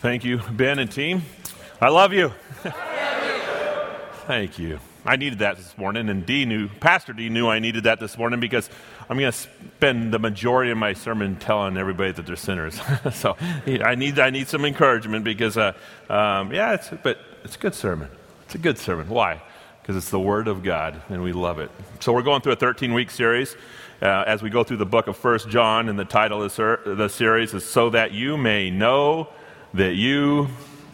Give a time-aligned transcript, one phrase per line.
[0.00, 1.22] Thank you, Ben and team.
[1.80, 2.32] I love you.
[4.28, 4.78] Thank you.
[5.04, 8.16] I needed that this morning, and D knew, Pastor D knew I needed that this
[8.16, 8.70] morning because
[9.10, 12.80] I'm going to spend the majority of my sermon telling everybody that they're sinners.
[13.12, 15.72] so I need, I need some encouragement because, uh,
[16.08, 18.08] um, yeah, it's, but it's a good sermon.
[18.44, 19.08] It's a good sermon.
[19.08, 19.42] Why?
[19.82, 21.72] Because it's the Word of God, and we love it.
[21.98, 23.56] So we're going through a 13 week series.
[24.00, 27.08] Uh, as we go through the book of First John, and the title of the
[27.08, 29.28] series is So That You May Know
[29.74, 30.48] That You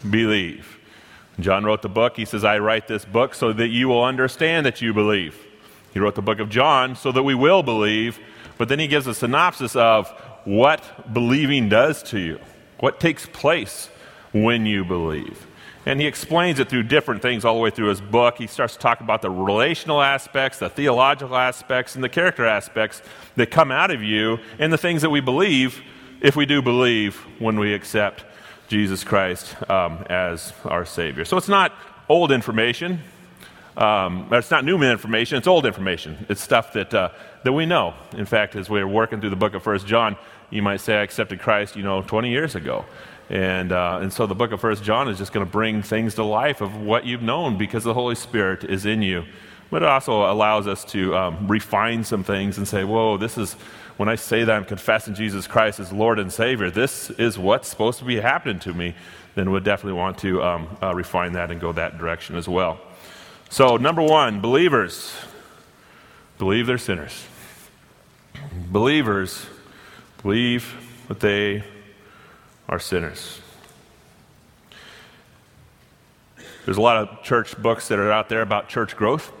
[0.09, 0.79] Believe.
[1.39, 2.15] John wrote the book.
[2.15, 5.37] He says, I write this book so that you will understand that you believe.
[5.93, 8.19] He wrote the book of John so that we will believe,
[8.57, 10.09] but then he gives a synopsis of
[10.45, 12.39] what believing does to you,
[12.79, 13.89] what takes place
[14.31, 15.47] when you believe.
[15.85, 18.37] And he explains it through different things all the way through his book.
[18.37, 23.01] He starts to talk about the relational aspects, the theological aspects, and the character aspects
[23.35, 25.81] that come out of you, and the things that we believe
[26.21, 28.25] if we do believe when we accept
[28.67, 31.25] Jesus Christ um, as our Savior.
[31.25, 31.73] So it's not
[32.09, 32.99] old information.
[33.77, 35.37] Um, it's not new information.
[35.37, 36.25] It's old information.
[36.29, 37.09] It's stuff that, uh,
[37.43, 37.93] that we know.
[38.13, 40.17] In fact, as we're working through the book of First John,
[40.49, 42.85] you might say, I accepted Christ, you know, 20 years ago.
[43.29, 46.15] And, uh, and so the book of First John is just going to bring things
[46.15, 49.25] to life of what you've known because the Holy Spirit is in you.
[49.71, 53.55] But it also allows us to um, refine some things and say, whoa, this is,
[53.97, 57.69] when I say that I'm confessing Jesus Christ as Lord and Savior, this is what's
[57.69, 58.93] supposed to be happening to me,
[59.35, 62.79] then we'll definitely want to um, uh, refine that and go that direction as well.
[63.49, 65.15] So, number one, believers
[66.37, 67.25] believe they're sinners.
[68.69, 69.45] Believers
[70.21, 70.75] believe
[71.07, 71.63] that they
[72.67, 73.39] are sinners.
[76.65, 79.31] There's a lot of church books that are out there about church growth.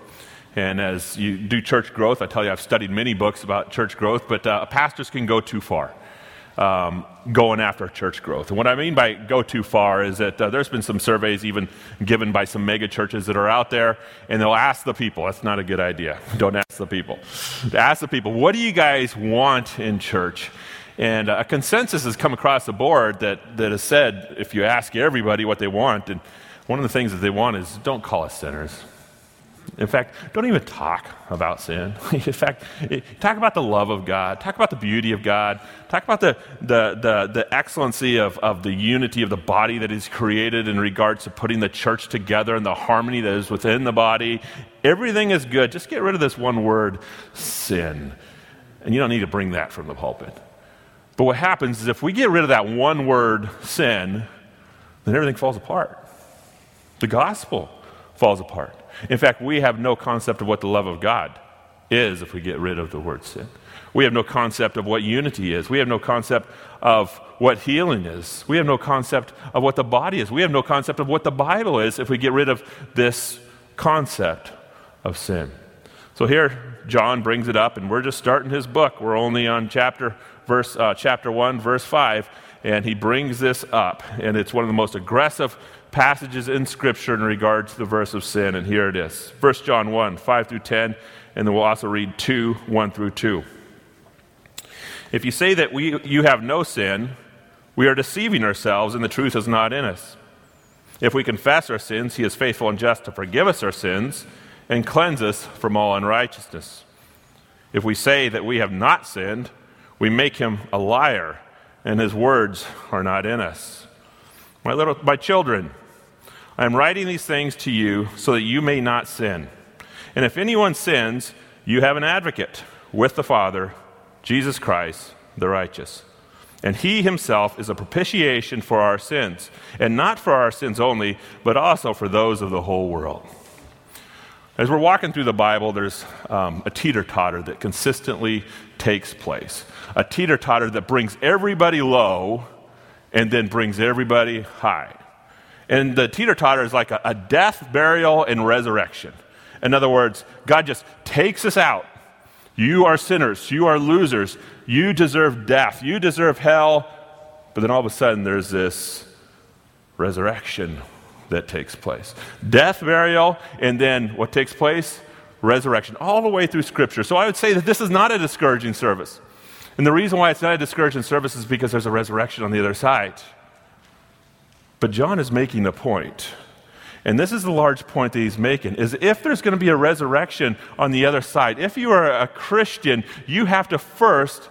[0.55, 3.97] And as you do church growth, I tell you, I've studied many books about church
[3.97, 5.93] growth, but uh, pastors can go too far.
[6.57, 8.47] Um, going after church growth.
[8.47, 11.43] And what I mean by go too far is that uh, there's been some surveys
[11.43, 11.67] even
[12.05, 13.97] given by some mega churches that are out there,
[14.29, 15.25] and they'll ask the people.
[15.25, 16.17] That's not a good idea.
[16.37, 17.19] Don't ask the people.
[17.73, 20.49] ask the people, what do you guys want in church?
[20.97, 24.63] And uh, a consensus has come across the board that, that has said if you
[24.63, 26.21] ask everybody what they want, and
[26.67, 28.81] one of the things that they want is don't call us sinners.
[29.77, 31.93] In fact, don't even talk about sin.
[32.11, 34.39] In fact, eh, talk about the love of God.
[34.39, 35.59] Talk about the beauty of God.
[35.89, 39.91] Talk about the, the, the, the excellency of, of the unity of the body that
[39.91, 43.83] He's created in regards to putting the church together and the harmony that is within
[43.83, 44.41] the body.
[44.83, 45.71] Everything is good.
[45.71, 46.99] Just get rid of this one word,
[47.33, 48.13] sin.
[48.81, 50.33] And you don't need to bring that from the pulpit.
[51.17, 54.23] But what happens is if we get rid of that one word, sin,
[55.05, 55.99] then everything falls apart.
[56.99, 57.69] The gospel
[58.15, 58.75] falls apart.
[59.09, 61.39] In fact, we have no concept of what the love of God
[61.89, 63.47] is if we get rid of the word sin.
[63.93, 65.69] We have no concept of what unity is.
[65.69, 66.49] We have no concept
[66.81, 68.43] of what healing is.
[68.47, 70.31] We have no concept of what the body is.
[70.31, 73.39] We have no concept of what the Bible is if we get rid of this
[73.75, 74.51] concept
[75.03, 75.51] of sin.
[76.15, 79.01] So here, John brings it up, and we're just starting his book.
[79.01, 80.15] We're only on chapter,
[80.45, 82.29] verse, uh, chapter 1, verse 5,
[82.63, 84.03] and he brings this up.
[84.19, 85.57] And it's one of the most aggressive
[85.95, 89.53] passages in Scripture in regard to the verse of sin, and here it is 1
[89.63, 90.93] John 1 5 through 10,
[91.37, 93.45] and then we'll also read 2 1 through 2.
[95.13, 97.11] If you say that we, you have no sin,
[97.77, 100.17] we are deceiving ourselves, and the truth is not in us.
[100.99, 104.25] If we confess our sins, He is faithful and just to forgive us our sins
[104.67, 106.83] and cleanse us from all unrighteousness.
[107.71, 109.49] If we say that we have not sinned,
[109.97, 111.39] we make Him a liar,
[111.85, 113.87] and His words are not in us.
[114.65, 115.71] My little, my children,
[116.57, 119.49] I am writing these things to you so that you may not sin.
[120.15, 121.33] And if anyone sins,
[121.65, 123.73] you have an advocate with the Father,
[124.23, 126.03] Jesus Christ, the righteous.
[126.63, 131.17] And he himself is a propitiation for our sins, and not for our sins only,
[131.43, 133.27] but also for those of the whole world.
[134.57, 138.45] As we're walking through the Bible, there's um, a teeter totter that consistently
[138.77, 139.65] takes place.
[139.97, 142.45] A teeter totter that brings everybody low
[143.11, 144.95] and then brings everybody high.
[145.67, 149.13] And the teeter totter is like a, a death, burial, and resurrection.
[149.63, 151.85] In other words, God just takes us out.
[152.55, 153.51] You are sinners.
[153.51, 154.37] You are losers.
[154.65, 155.83] You deserve death.
[155.83, 156.87] You deserve hell.
[157.53, 159.05] But then all of a sudden, there's this
[159.97, 160.81] resurrection
[161.29, 162.13] that takes place
[162.47, 164.99] death, burial, and then what takes place?
[165.41, 167.03] Resurrection, all the way through Scripture.
[167.03, 169.19] So I would say that this is not a discouraging service.
[169.77, 172.51] And the reason why it's not a discouraging service is because there's a resurrection on
[172.51, 173.21] the other side.
[174.79, 176.29] But John is making point.
[177.05, 179.69] And this is the large point that he's making is if there's going to be
[179.69, 184.49] a resurrection on the other side, if you are a Christian, you have to first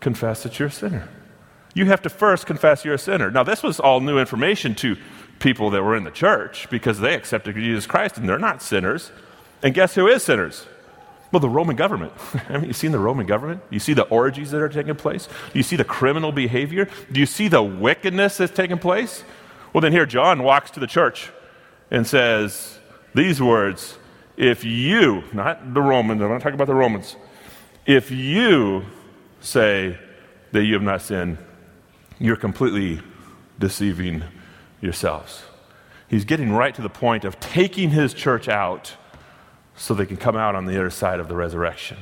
[0.00, 1.08] confess that you're a sinner.
[1.72, 3.30] you have to first confess you're a sinner.
[3.30, 4.96] Now, this was all new information to
[5.38, 9.10] people that were in the church because they accepted Jesus Christ and they're not sinners.
[9.62, 10.66] And guess who is sinners?
[11.32, 12.12] Well, the Roman government.
[12.48, 13.62] I mean, you seen the Roman government?
[13.70, 15.26] You see the orgies that are taking place?
[15.26, 16.88] Do you see the criminal behavior?
[17.10, 19.24] Do you see the wickedness that's taking place?
[19.74, 21.30] Well, then here John walks to the church
[21.90, 22.78] and says
[23.12, 23.98] these words
[24.36, 27.16] If you, not the Romans, I'm not talking about the Romans,
[27.84, 28.84] if you
[29.40, 29.98] say
[30.52, 31.38] that you have not sinned,
[32.20, 33.00] you're completely
[33.58, 34.22] deceiving
[34.80, 35.42] yourselves.
[36.06, 38.94] He's getting right to the point of taking his church out
[39.74, 41.96] so they can come out on the other side of the resurrection.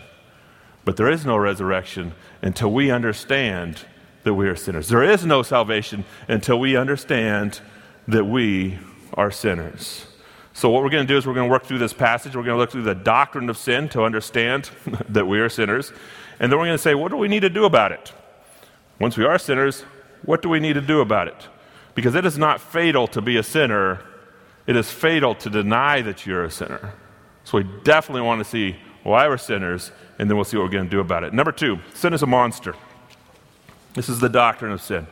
[0.84, 3.86] But there is no resurrection until we understand
[4.24, 4.88] that we are sinners.
[4.88, 7.60] There is no salvation until we understand
[8.08, 8.78] that we
[9.14, 10.06] are sinners.
[10.54, 12.36] So, what we're going to do is we're going to work through this passage.
[12.36, 14.70] We're going to look through the doctrine of sin to understand
[15.08, 15.92] that we are sinners.
[16.38, 18.12] And then we're going to say, what do we need to do about it?
[18.98, 19.82] Once we are sinners,
[20.24, 21.48] what do we need to do about it?
[21.94, 24.00] Because it is not fatal to be a sinner,
[24.66, 26.94] it is fatal to deny that you're a sinner.
[27.44, 30.70] So we definitely want to see why we're sinners, and then we'll see what we're
[30.70, 31.32] going to do about it.
[31.32, 32.74] Number two, sin is a monster.
[33.94, 35.06] This is the doctrine of sin.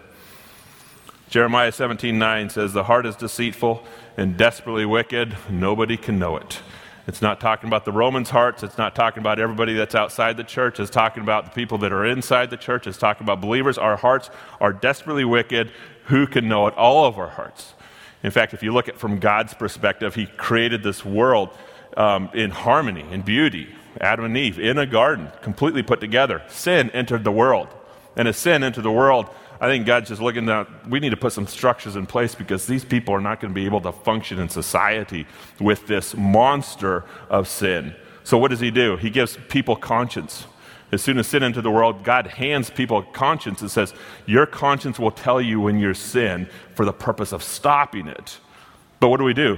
[1.29, 3.85] Jeremiah 17 9 says, The heart is deceitful
[4.17, 5.37] and desperately wicked.
[5.51, 6.61] Nobody can know it.
[7.07, 8.63] It's not talking about the Romans' hearts.
[8.63, 10.81] It's not talking about everybody that's outside the church.
[10.81, 12.87] It's talking about the people that are inside the church.
[12.87, 13.77] It's talking about believers.
[13.77, 14.31] Our hearts
[14.61, 15.71] are desperately wicked.
[16.05, 16.75] Who can know it?
[16.75, 17.75] All of our hearts.
[18.23, 21.51] In fact, if you look at from God's perspective, He created this world
[21.99, 23.75] um, in harmony, in beauty.
[24.01, 26.43] Adam and Eve in a garden, completely put together.
[26.49, 27.69] Sin entered the world.
[28.21, 29.31] And a sin into the world,
[29.63, 32.67] I think God's just looking at, we need to put some structures in place because
[32.67, 35.27] these people are not going to be able to function in society
[35.59, 37.95] with this monster of sin.
[38.23, 38.99] So, what does He do?
[38.99, 40.45] He gives people conscience.
[40.93, 43.95] As soon as sin entered the world, God hands people conscience and says,
[44.27, 48.39] Your conscience will tell you when you're sin for the purpose of stopping it.
[48.99, 49.57] But what do we do?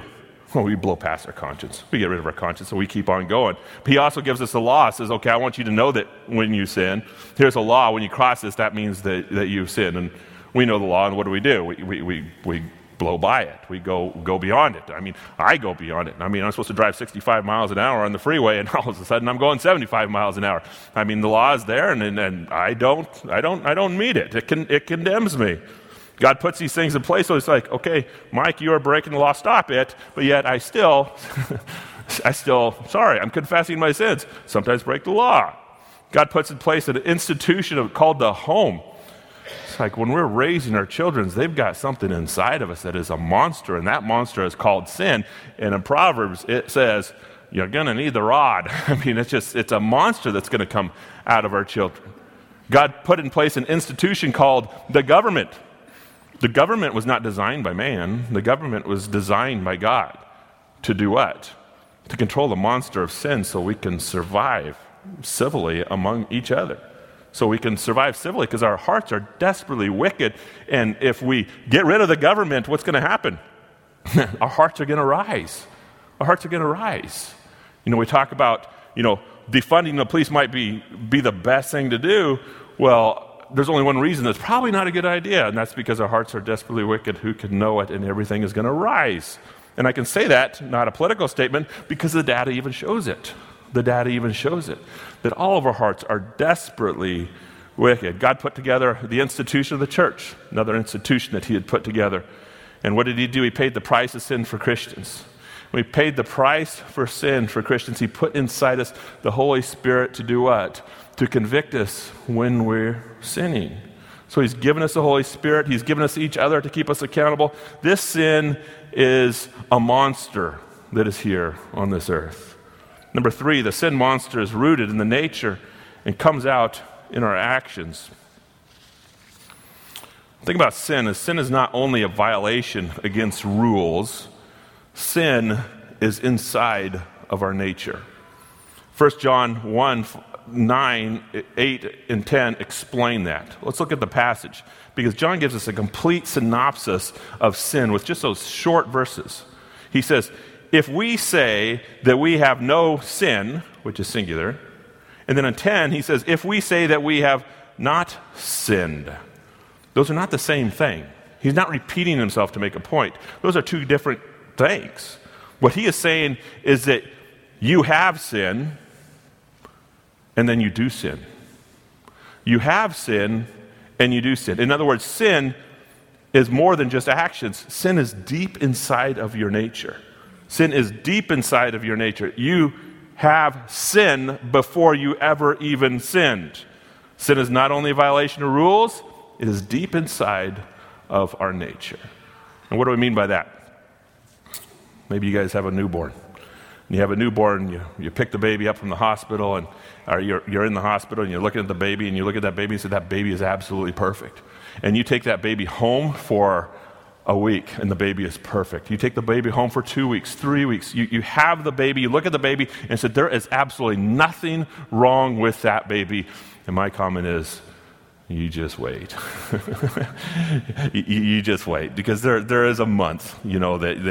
[0.55, 1.83] Well, we blow past our conscience.
[1.91, 3.57] We get rid of our conscience and we keep on going.
[3.83, 4.91] But he also gives us a law.
[4.91, 7.03] Says, okay, I want you to know that when you sin,
[7.37, 7.91] here's a law.
[7.91, 9.97] When you cross this, that means that, that you've sinned.
[9.97, 10.11] And
[10.53, 11.65] we know the law, and what do we do?
[11.65, 12.63] We, we, we, we
[12.99, 13.59] blow by it.
[13.69, 14.85] We go, go beyond it.
[14.91, 16.15] I mean, I go beyond it.
[16.21, 18.89] I mean, I'm supposed to drive 65 miles an hour on the freeway, and all
[18.89, 20.63] of a sudden I'm going 75 miles an hour.
[20.95, 23.97] I mean, the law is there, and, and, and I, don't, I, don't, I don't
[23.97, 24.35] meet it.
[24.35, 25.61] It, can, it condemns me.
[26.23, 29.19] God puts these things in place so it's like, okay, Mike, you are breaking the
[29.19, 29.97] law, stop it.
[30.15, 31.11] But yet I still,
[32.25, 34.25] I still, sorry, I'm confessing my sins.
[34.47, 35.57] Sometimes break the law.
[36.13, 38.83] God puts in place an institution of, called the home.
[39.67, 43.11] It's like when we're raising our children, they've got something inside of us that is
[43.11, 45.25] a monster, and that monster is called sin.
[45.59, 47.13] And in Proverbs, it says,
[47.51, 48.69] You're going to need the rod.
[48.87, 50.93] I mean, it's just, it's a monster that's going to come
[51.27, 52.13] out of our children.
[52.71, 55.51] God put in place an institution called the government.
[56.43, 60.19] The government was not designed by man, the government was designed by God
[60.83, 61.53] to do what?
[62.09, 64.77] To control the monster of sin so we can survive
[65.23, 66.81] civilly among each other.
[67.31, 70.35] So we can survive civilly because our hearts are desperately wicked.
[70.69, 73.39] And if we get rid of the government, what's going to happen?
[74.41, 75.65] our hearts are going to rise.
[76.19, 77.33] Our hearts are going to rise.
[77.85, 78.67] You know, we talk about,
[78.97, 82.41] you know, defunding the police might be, be the best thing to do.
[82.79, 86.09] Well, there's only one reason that's probably not a good idea, and that's because our
[86.09, 87.19] hearts are desperately wicked.
[87.19, 87.91] Who can know it?
[87.91, 89.39] And everything is going to rise.
[89.77, 93.33] And I can say that, not a political statement, because the data even shows it.
[93.73, 94.79] The data even shows it.
[95.23, 97.31] That all of our hearts are desperately
[97.77, 98.21] wicked.
[98.21, 102.25] God put together the institution of the church, another institution that He had put together.
[102.85, 103.43] And what did He do?
[103.43, 105.25] He paid the price of sin for Christians.
[105.73, 108.93] He paid the price for sin for Christians, He put inside us
[109.23, 110.87] the Holy Spirit to do what?
[111.23, 113.77] To convict us when we're sinning.
[114.27, 117.01] So he's given us the Holy Spirit, he's given us each other to keep us
[117.01, 117.55] accountable.
[117.81, 118.59] This sin
[118.93, 120.59] is a monster
[120.93, 122.57] that is here on this earth.
[123.15, 125.61] Number three, the sin monster is rooted in the nature
[126.05, 128.11] and comes out in our actions.
[130.43, 134.27] Think about sin sin is not only a violation against rules,
[134.93, 135.61] sin
[136.01, 137.01] is inside
[137.31, 138.03] of our nature.
[138.99, 140.05] 1 John 1
[140.49, 141.25] 9,
[141.57, 143.57] 8, and 10 explain that.
[143.63, 144.63] Let's look at the passage
[144.95, 149.45] because John gives us a complete synopsis of sin with just those short verses.
[149.91, 150.31] He says,
[150.71, 154.59] If we say that we have no sin, which is singular,
[155.29, 157.45] and then in 10, he says, If we say that we have
[157.79, 159.13] not sinned,
[159.95, 161.05] those are not the same thing.
[161.41, 163.15] He's not repeating himself to make a point.
[163.43, 164.21] Those are two different
[164.57, 165.19] things.
[165.61, 167.03] What he is saying is that
[167.61, 168.79] you have sin
[170.37, 171.21] and then you do sin.
[172.45, 173.47] You have sin,
[173.99, 174.59] and you do sin.
[174.59, 175.55] In other words, sin
[176.33, 179.97] is more than just actions, sin is deep inside of your nature.
[180.49, 182.33] Sin is deep inside of your nature.
[182.37, 182.73] You
[183.15, 186.65] have sin before you ever even sinned.
[187.17, 189.03] Sin is not only a violation of rules,
[189.39, 190.63] it is deep inside
[191.09, 191.99] of our nature.
[192.71, 193.49] And what do I mean by that?
[195.09, 196.13] Maybe you guys have a newborn.
[196.93, 199.67] You have a newborn, you, you pick the baby up from the hospital, and
[200.07, 202.37] or you're, you're in the hospital and you're looking at the baby, and you look
[202.37, 204.43] at that baby and say, That baby is absolutely perfect.
[204.83, 206.69] And you take that baby home for
[207.25, 208.91] a week and the baby is perfect.
[208.91, 210.95] You take the baby home for two weeks, three weeks.
[210.95, 214.03] You, you have the baby, you look at the baby and said, There is absolutely
[214.03, 216.27] nothing wrong with that baby.
[216.67, 217.63] And my comment is,
[218.29, 219.15] you just wait.
[220.93, 224.03] you, you, just wait because there, there is a month, you know, that,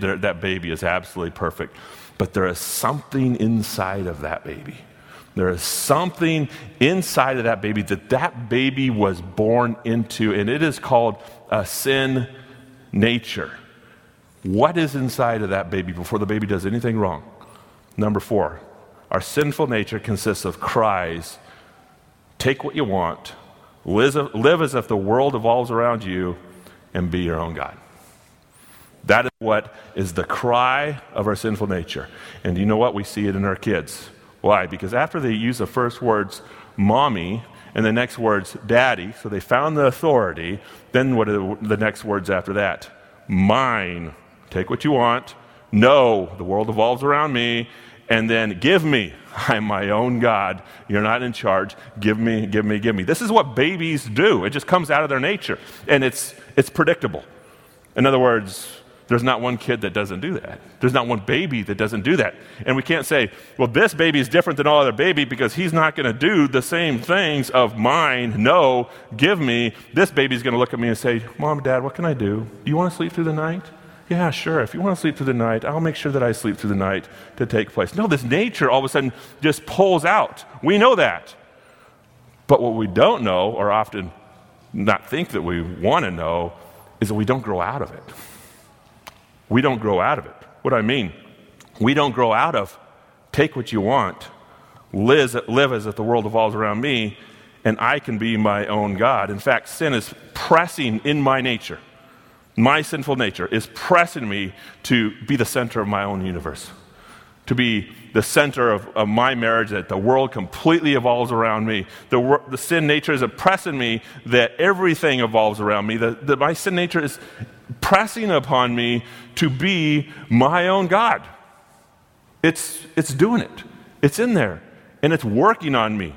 [0.00, 1.74] that, that baby is absolutely perfect.
[2.18, 4.76] But there is something inside of that baby.
[5.34, 6.48] There is something
[6.80, 11.16] inside of that baby that that baby was born into, and it is called
[11.50, 12.26] a sin
[12.90, 13.50] nature.
[14.42, 17.22] What is inside of that baby before the baby does anything wrong?
[17.98, 18.60] Number four,
[19.10, 21.38] our sinful nature consists of cries
[22.38, 23.34] take what you want,
[23.84, 26.36] live, as if the world evolves around you,
[26.94, 27.76] and be your own God.
[29.06, 32.08] That is what is the cry of our sinful nature.
[32.44, 32.94] And you know what?
[32.94, 34.10] We see it in our kids.
[34.40, 34.66] Why?
[34.66, 36.42] Because after they use the first words,
[36.76, 37.42] mommy,
[37.74, 40.60] and the next words, daddy, so they found the authority,
[40.92, 42.90] then what are the next words after that?
[43.28, 44.14] Mine.
[44.50, 45.34] Take what you want.
[45.72, 47.68] No, the world evolves around me.
[48.08, 49.12] And then give me.
[49.36, 50.62] I'm my own God.
[50.88, 51.76] You're not in charge.
[52.00, 53.02] Give me, give me, give me.
[53.02, 54.44] This is what babies do.
[54.44, 55.58] It just comes out of their nature.
[55.86, 57.24] And it's, it's predictable.
[57.96, 60.58] In other words, there's not one kid that doesn't do that.
[60.80, 62.34] There's not one baby that doesn't do that.
[62.64, 65.72] And we can't say, well, this baby is different than all other baby because he's
[65.72, 68.42] not going to do the same things of mine.
[68.42, 69.74] No, give me.
[69.94, 72.48] This baby's going to look at me and say, Mom, Dad, what can I do?
[72.64, 73.62] Do you want to sleep through the night?
[74.08, 74.60] Yeah, sure.
[74.60, 76.70] If you want to sleep through the night, I'll make sure that I sleep through
[76.70, 77.94] the night to take place.
[77.94, 80.44] No, this nature all of a sudden just pulls out.
[80.62, 81.34] We know that.
[82.48, 84.12] But what we don't know, or often
[84.72, 86.52] not think that we want to know,
[87.00, 88.02] is that we don't grow out of it.
[89.48, 90.34] We don't grow out of it.
[90.62, 91.12] What do I mean?
[91.80, 92.78] We don't grow out of
[93.32, 94.28] take what you want,
[94.92, 97.18] live, live as if the world evolves around me,
[97.64, 99.30] and I can be my own God.
[99.30, 101.78] In fact, sin is pressing in my nature.
[102.56, 106.70] My sinful nature is pressing me to be the center of my own universe,
[107.44, 111.86] to be the center of, of my marriage, that the world completely evolves around me.
[112.08, 115.98] The, the sin nature is oppressing me, that everything evolves around me.
[115.98, 117.18] The, the, my sin nature is
[117.82, 119.04] pressing upon me
[119.34, 121.28] to be my own God.
[122.42, 123.64] It's, it's doing it,
[124.00, 124.62] it's in there,
[125.02, 126.14] and it's working on me.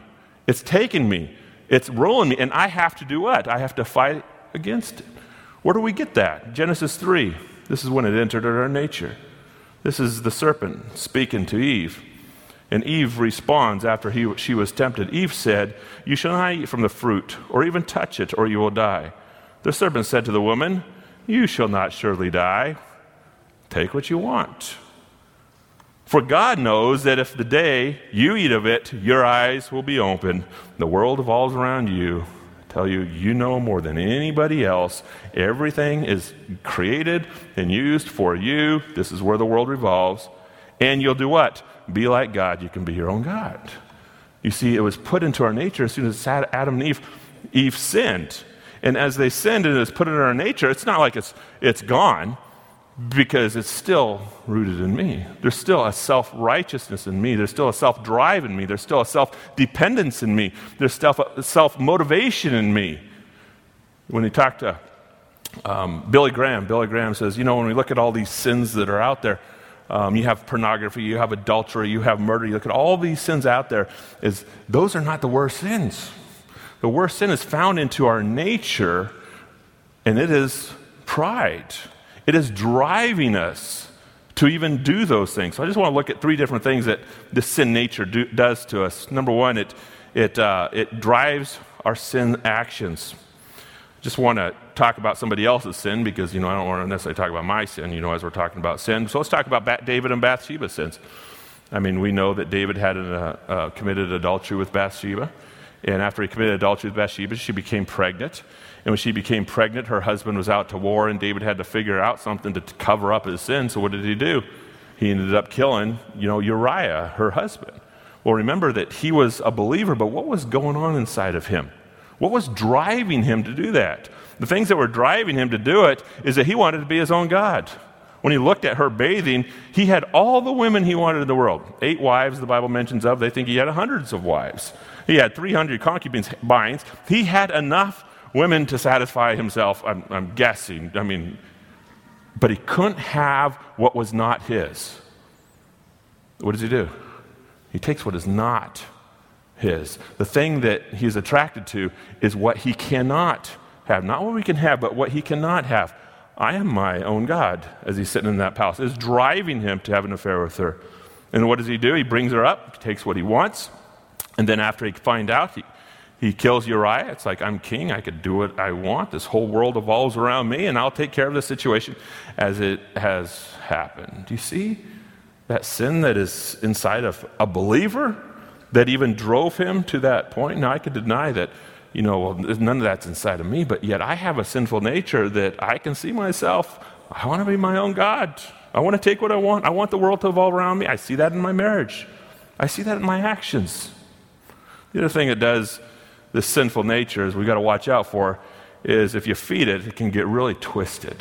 [0.47, 1.35] It's taking me,
[1.67, 3.49] it's rolling me, and I have to do what?
[3.49, 5.05] I have to fight against it.
[5.63, 6.53] Where do we get that?
[6.53, 7.35] Genesis 3.
[7.67, 9.17] This is when it entered our nature.
[9.83, 12.03] This is the serpent speaking to Eve.
[12.71, 15.09] And Eve responds after he, she was tempted.
[15.09, 18.59] Eve said, You shall not eat from the fruit, or even touch it, or you
[18.59, 19.13] will die.
[19.63, 20.83] The serpent said to the woman,
[21.25, 22.77] You shall not surely die.
[23.69, 24.75] Take what you want.
[26.05, 29.99] For God knows that if the day you eat of it, your eyes will be
[29.99, 30.43] open,
[30.77, 32.25] the world evolves around you.
[32.69, 35.01] Tell you, you know more than anybody else.
[35.33, 36.33] Everything is
[36.63, 38.81] created and used for you.
[38.95, 40.29] This is where the world revolves.
[40.79, 41.63] And you'll do what?
[41.91, 42.61] Be like God.
[42.61, 43.71] You can be your own God.
[44.43, 47.01] You see, it was put into our nature as soon as Adam and Eve,
[47.51, 48.43] Eve sinned.
[48.81, 51.33] And as they sinned and it was put into our nature, it's not like it's,
[51.61, 52.37] it's gone
[53.07, 55.25] because it's still rooted in me.
[55.41, 57.35] There's still a self righteousness in me.
[57.35, 58.65] There's still a self drive in me.
[58.65, 60.53] There's still a self dependence in me.
[60.77, 62.99] There's self motivation in me.
[64.07, 64.77] When he talked to
[65.63, 68.73] um, Billy Graham, Billy Graham says, You know, when we look at all these sins
[68.73, 69.39] that are out there,
[69.89, 73.21] um, you have pornography, you have adultery, you have murder, you look at all these
[73.21, 73.87] sins out there,
[74.21, 76.11] is those are not the worst sins.
[76.81, 79.11] The worst sin is found into our nature,
[80.05, 80.71] and it is
[81.05, 81.73] pride.
[82.29, 83.87] It is driving us
[84.35, 85.55] to even do those things.
[85.55, 86.99] So I just want to look at three different things that
[87.33, 89.09] this sin nature do, does to us.
[89.09, 89.73] Number one, it,
[90.13, 93.15] it, uh, it drives our sin actions.
[94.01, 96.87] Just want to talk about somebody else's sin because, you know, I don't want to
[96.87, 99.07] necessarily talk about my sin, you know, as we're talking about sin.
[99.07, 100.99] So let's talk about David and Bathsheba's sins.
[101.71, 105.31] I mean, we know that David had an, uh, uh, committed adultery with Bathsheba.
[105.83, 108.43] And after he committed adultery with Bathsheba, she became pregnant.
[108.85, 111.63] And when she became pregnant, her husband was out to war, and David had to
[111.63, 113.69] figure out something to cover up his sin.
[113.69, 114.41] So what did he do?
[114.97, 117.79] He ended up killing, you know, Uriah, her husband.
[118.23, 121.71] Well, remember that he was a believer, but what was going on inside of him?
[122.19, 124.09] What was driving him to do that?
[124.39, 126.99] The things that were driving him to do it is that he wanted to be
[126.99, 127.69] his own God.
[128.21, 131.35] When he looked at her bathing, he had all the women he wanted in the
[131.35, 131.61] world.
[131.81, 133.19] Eight wives, the Bible mentions of.
[133.19, 134.73] They think he had hundreds of wives.
[135.07, 136.29] He had 300 concubines.
[137.07, 140.91] He had enough women to satisfy himself, I'm, I'm guessing.
[140.95, 141.37] I mean,
[142.39, 144.99] but he couldn't have what was not his.
[146.39, 146.89] What does he do?
[147.71, 148.83] He takes what is not
[149.57, 149.99] his.
[150.17, 153.51] The thing that he's attracted to is what he cannot
[153.85, 154.03] have.
[154.03, 155.93] Not what we can have, but what he cannot have.
[156.37, 158.79] I am my own God, as he's sitting in that palace.
[158.79, 160.79] Is driving him to have an affair with her.
[161.33, 161.93] And what does he do?
[161.93, 163.69] He brings her up, takes what he wants,
[164.37, 165.63] and then after he finds out, he,
[166.19, 167.11] he kills Uriah.
[167.11, 167.91] It's like, I'm king.
[167.91, 169.11] I could do what I want.
[169.11, 171.95] This whole world evolves around me, and I'll take care of the situation
[172.37, 174.25] as it has happened.
[174.27, 174.79] Do you see
[175.47, 178.17] that sin that is inside of a believer
[178.71, 180.59] that even drove him to that point?
[180.59, 181.49] Now, I could deny that
[181.93, 184.81] you know, well, none of that's inside of me, but yet I have a sinful
[184.81, 186.79] nature that I can see myself.
[187.11, 188.41] I want to be my own God.
[188.73, 189.65] I want to take what I want.
[189.65, 190.85] I want the world to evolve around me.
[190.85, 192.07] I see that in my marriage.
[192.59, 193.91] I see that in my actions.
[194.93, 195.79] The other thing it does,
[196.31, 198.39] this sinful nature, is we got to watch out for,
[198.83, 201.17] is if you feed it, it can get really twisted.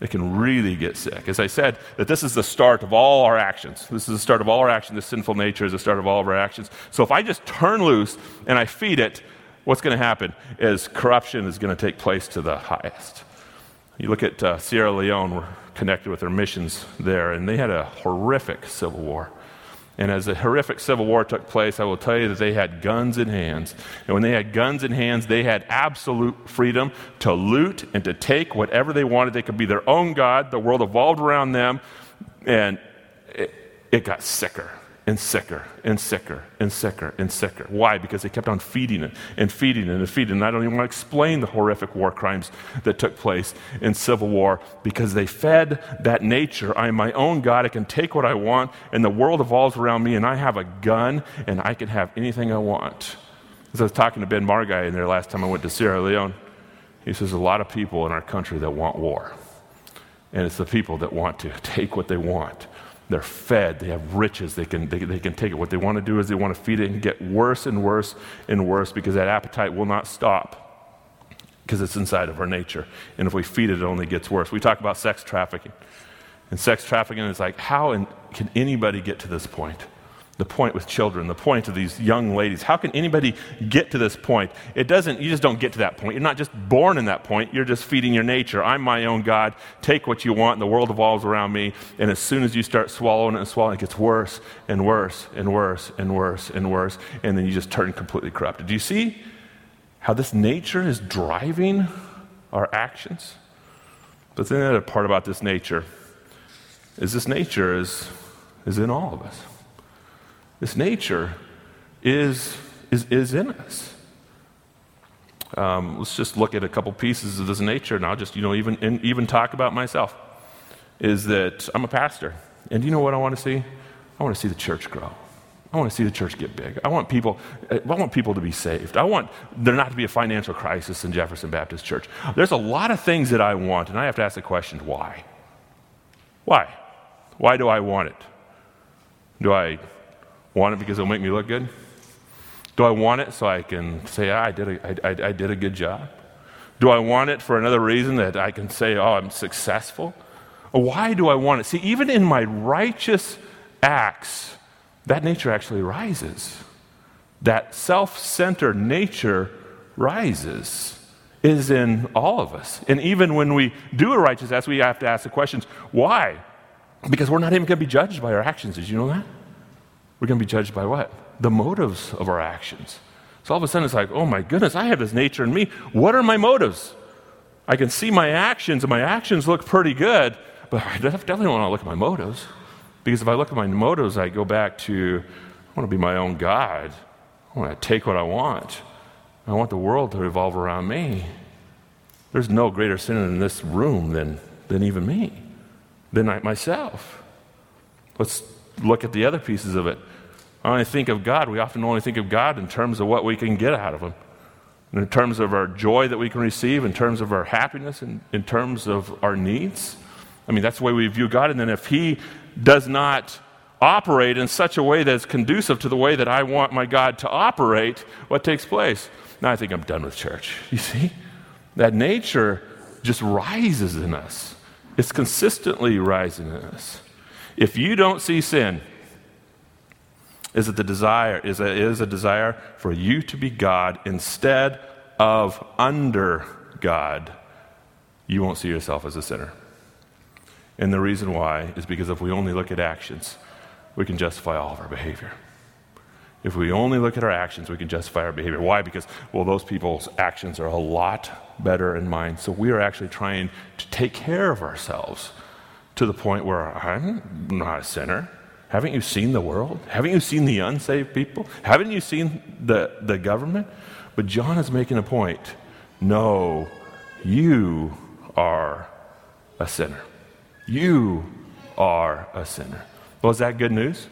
[0.00, 1.28] It can really get sick.
[1.28, 3.86] As I said, that this is the start of all our actions.
[3.88, 4.96] This is the start of all our actions.
[4.96, 6.70] This sinful nature is the start of all of our actions.
[6.90, 9.22] So if I just turn loose and I feed it,
[9.64, 13.22] what's going to happen is corruption is going to take place to the highest.
[13.98, 17.70] You look at uh, Sierra Leone, we're connected with their missions there, and they had
[17.70, 19.30] a horrific civil war.
[19.98, 22.80] And as the horrific civil war took place, I will tell you that they had
[22.82, 23.74] guns in hands.
[24.06, 28.14] And when they had guns in hands, they had absolute freedom to loot and to
[28.14, 29.34] take whatever they wanted.
[29.34, 30.50] They could be their own God.
[30.50, 31.80] The world evolved around them,
[32.46, 32.78] and
[33.34, 33.52] it,
[33.92, 34.70] it got sicker
[35.06, 37.66] and sicker and sicker and sicker and sicker.
[37.68, 37.98] Why?
[37.98, 40.38] Because they kept on feeding it and feeding it and feeding it.
[40.38, 42.52] And I don't even want to explain the horrific war crimes
[42.84, 46.76] that took place in Civil War because they fed that nature.
[46.78, 47.66] I am my own God.
[47.66, 50.56] I can take what I want, and the world evolves around me, and I have
[50.56, 53.16] a gun, and I can have anything I want.
[53.74, 56.00] As I was talking to Ben Margai in there last time I went to Sierra
[56.00, 56.34] Leone,
[57.04, 59.32] he says, a lot of people in our country that want war.
[60.32, 62.68] And it's the people that want to take what they want
[63.12, 63.78] they're fed.
[63.78, 64.54] They have riches.
[64.54, 65.56] They can, they, they can take it.
[65.56, 67.82] What they want to do is they want to feed it and get worse and
[67.82, 68.14] worse
[68.48, 70.58] and worse because that appetite will not stop
[71.64, 72.86] because it's inside of our nature.
[73.18, 74.50] And if we feed it, it only gets worse.
[74.50, 75.72] We talk about sex trafficking.
[76.50, 79.86] And sex trafficking is like, how in, can anybody get to this point?
[80.38, 82.62] The point with children, the point of these young ladies.
[82.62, 83.34] How can anybody
[83.68, 84.50] get to this point?
[84.74, 86.14] It doesn't, you just don't get to that point.
[86.14, 88.64] You're not just born in that point, you're just feeding your nature.
[88.64, 89.54] I'm my own God.
[89.82, 91.74] Take what you want, and the world evolves around me.
[91.98, 95.28] And as soon as you start swallowing it and swallowing it, gets worse and worse
[95.36, 96.98] and worse and worse and worse.
[97.22, 98.66] And then you just turn completely corrupted.
[98.66, 99.18] Do you see
[100.00, 101.88] how this nature is driving
[102.52, 103.34] our actions?
[104.34, 105.84] But then the other part about this nature
[106.96, 108.08] is this nature is,
[108.64, 109.38] is in all of us.
[110.62, 111.34] This nature
[112.04, 112.56] is,
[112.92, 113.96] is, is in us.
[115.56, 118.42] Um, let's just look at a couple pieces of this nature, and I'll just, you
[118.42, 120.14] know, even, even talk about myself.
[121.00, 122.36] Is that I'm a pastor.
[122.70, 123.64] And you know what I want to see?
[124.20, 125.12] I want to see the church grow.
[125.72, 126.78] I want to see the church get big.
[126.84, 128.96] I want people, I want people to be saved.
[128.96, 132.08] I want there not to be a financial crisis in Jefferson Baptist Church.
[132.36, 134.78] There's a lot of things that I want, and I have to ask the question
[134.86, 135.24] why?
[136.44, 136.72] Why?
[137.38, 138.16] Why do I want it?
[139.40, 139.80] Do I
[140.54, 141.68] Want it because it'll make me look good?
[142.76, 145.32] Do I want it so I can say, ah, I, did a, I, I, I
[145.32, 146.08] did a good job?
[146.80, 150.14] Do I want it for another reason that I can say, oh, I'm successful?
[150.72, 151.64] Why do I want it?
[151.64, 153.38] See, even in my righteous
[153.82, 154.56] acts,
[155.06, 156.58] that nature actually rises.
[157.42, 159.50] That self centered nature
[159.96, 160.98] rises,
[161.42, 162.80] is in all of us.
[162.88, 166.42] And even when we do a righteous act, we have to ask the questions why?
[167.10, 168.76] Because we're not even going to be judged by our actions.
[168.76, 169.24] Did you know that?
[170.22, 171.12] We're going to be judged by what?
[171.40, 173.00] The motives of our actions.
[173.42, 175.52] So all of a sudden it's like, oh my goodness, I have this nature in
[175.52, 175.64] me.
[175.92, 176.94] What are my motives?
[177.66, 180.38] I can see my actions, and my actions look pretty good,
[180.70, 182.46] but I definitely don't want to look at my motives.
[183.02, 186.00] Because if I look at my motives, I go back to, I want to be
[186.00, 186.92] my own God.
[187.56, 188.80] I want to take what I want.
[189.48, 191.26] I want the world to revolve around me.
[192.30, 195.32] There's no greater sinner in this room than, than even me,
[196.12, 197.24] than I, myself.
[198.20, 198.44] Let's
[198.82, 199.98] look at the other pieces of it.
[200.64, 203.24] I only think of God, we often only think of God in terms of what
[203.24, 204.14] we can get out of Him,
[204.92, 208.20] in terms of our joy that we can receive, in terms of our happiness, in,
[208.32, 209.96] in terms of our needs.
[210.46, 211.50] I mean, that's the way we view God.
[211.50, 212.18] And then if He
[212.62, 213.38] does not
[213.80, 217.18] operate in such a way that's conducive to the way that I want my God
[217.18, 219.08] to operate, what takes place?
[219.40, 220.56] now I think I'm done with church.
[220.70, 221.12] You see?
[221.74, 222.62] That nature
[223.02, 224.54] just rises in us.
[224.96, 227.00] It's consistently rising in us.
[227.56, 228.80] If you don't see sin,
[230.54, 231.38] is it the desire?
[231.38, 234.78] Is it is a desire for you to be God instead
[235.18, 236.46] of under
[236.80, 237.32] God?
[238.26, 239.52] You won't see yourself as a sinner.
[240.78, 243.36] And the reason why is because if we only look at actions,
[243.96, 245.32] we can justify all of our behavior.
[246.44, 248.60] If we only look at our actions, we can justify our behavior.
[248.60, 248.82] Why?
[248.82, 251.30] Because, well, those people's actions are a lot
[251.62, 252.36] better than mine.
[252.36, 255.30] So we are actually trying to take care of ourselves
[256.02, 258.28] to the point where I'm not a sinner.
[258.70, 259.78] Haven't you seen the world?
[259.86, 261.46] Haven't you seen the unsaved people?
[261.62, 263.68] Haven't you seen the, the government?
[264.16, 265.54] But John is making a point.
[266.00, 266.68] No,
[267.24, 267.96] you
[268.36, 268.88] are
[269.60, 270.00] a sinner.
[270.66, 271.24] You
[271.78, 272.84] are a sinner.
[273.22, 274.08] Well, is that good news?